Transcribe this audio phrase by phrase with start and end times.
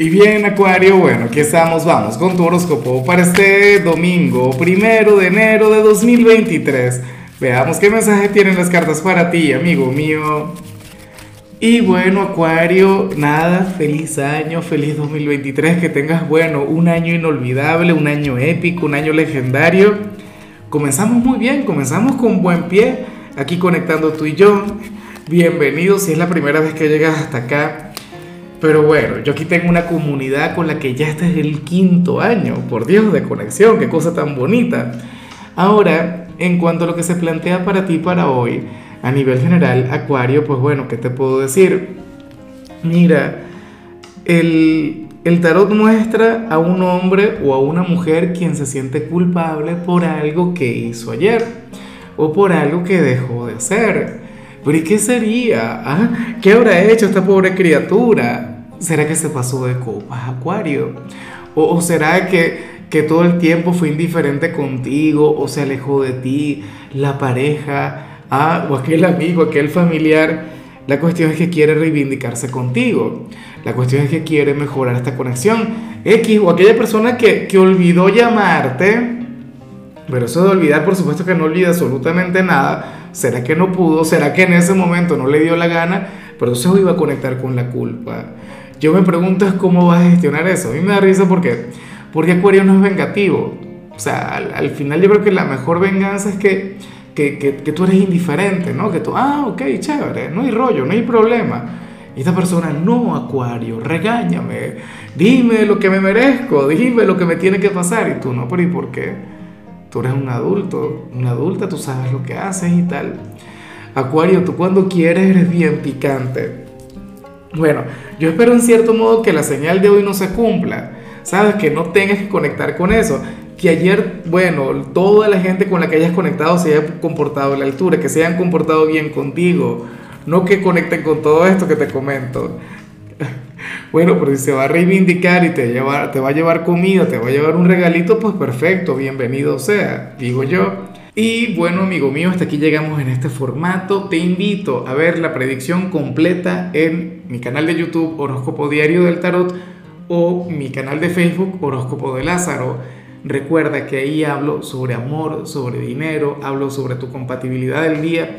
[0.00, 5.26] Y bien, Acuario, bueno, aquí estamos, vamos con tu horóscopo para este domingo, primero de
[5.26, 7.02] enero de 2023.
[7.40, 10.54] Veamos qué mensaje tienen las cartas para ti, amigo mío.
[11.58, 18.06] Y bueno, Acuario, nada, feliz año, feliz 2023, que tengas, bueno, un año inolvidable, un
[18.06, 19.98] año épico, un año legendario.
[20.70, 23.04] Comenzamos muy bien, comenzamos con buen pie,
[23.36, 24.64] aquí conectando tú y yo.
[25.28, 27.87] Bienvenido si es la primera vez que llegas hasta acá.
[28.60, 32.20] Pero bueno, yo aquí tengo una comunidad con la que ya este es el quinto
[32.20, 34.92] año, por Dios, de conexión, qué cosa tan bonita.
[35.54, 38.62] Ahora, en cuanto a lo que se plantea para ti para hoy,
[39.02, 41.96] a nivel general, Acuario, pues bueno, ¿qué te puedo decir?
[42.82, 43.42] Mira,
[44.24, 49.76] el, el tarot muestra a un hombre o a una mujer quien se siente culpable
[49.76, 51.44] por algo que hizo ayer
[52.16, 54.27] o por algo que dejó de hacer.
[54.68, 55.80] ¿Pero y qué sería?
[55.82, 56.36] ¿Ah?
[56.42, 58.66] ¿Qué habrá hecho esta pobre criatura?
[58.78, 60.92] ¿Será que se pasó de copas, Acuario?
[61.54, 66.64] ¿O, será que, que todo el tiempo fue indiferente contigo o se alejó de ti,
[66.92, 70.44] la pareja, ah, o aquel amigo, aquel familiar?
[70.86, 73.26] La cuestión es que quiere reivindicarse contigo.
[73.64, 75.66] La cuestión es que quiere mejorar esta conexión.
[76.04, 79.27] X o aquella persona que, que olvidó llamarte.
[80.10, 84.04] Pero eso de olvidar, por supuesto que no olvida absolutamente nada ¿Será que no pudo?
[84.04, 86.06] ¿Será que en ese momento no le dio la gana?
[86.38, 88.26] Pero entonces iba a conectar con la culpa.
[88.80, 90.70] Yo me pregunto es cómo vas a gestionar eso.
[90.70, 91.66] A mí me da risa porque,
[92.12, 93.58] porque Acuario no es vengativo.
[93.90, 96.76] O sea, al, final yo creo que la mejor venganza es que,
[97.14, 98.92] que, que, que, tú eres indiferente, ¿no?
[98.92, 101.64] Que tú, ah, ok, chévere, no hay rollo, no hay problema.
[102.14, 104.76] Y esta persona, no, Acuario, regáñame,
[105.16, 108.16] dime lo que me merezco, dime lo que me tiene que pasar.
[108.16, 109.37] Y tú, no, pero ¿y por qué?
[109.90, 113.14] Tú eres un adulto, una adulta, tú sabes lo que haces y tal.
[113.94, 116.66] Acuario, tú cuando quieres eres bien picante.
[117.54, 117.82] Bueno,
[118.20, 120.92] yo espero en cierto modo que la señal de hoy no se cumpla.
[121.22, 123.22] Sabes que no tengas que conectar con eso.
[123.56, 127.56] Que ayer, bueno, toda la gente con la que hayas conectado se haya comportado a
[127.56, 129.86] la altura, que se hayan comportado bien contigo.
[130.26, 132.58] No que conecten con todo esto que te comento.
[133.90, 137.16] Bueno, pero si se va a reivindicar y te, te va a llevar comida, te
[137.16, 140.88] va a llevar un regalito, pues perfecto, bienvenido sea, digo yo.
[141.14, 144.08] Y bueno, amigo mío, hasta aquí llegamos en este formato.
[144.10, 149.20] Te invito a ver la predicción completa en mi canal de YouTube Horóscopo Diario del
[149.20, 149.54] Tarot
[150.08, 152.76] o mi canal de Facebook Horóscopo de Lázaro.
[153.24, 158.38] Recuerda que ahí hablo sobre amor, sobre dinero, hablo sobre tu compatibilidad del día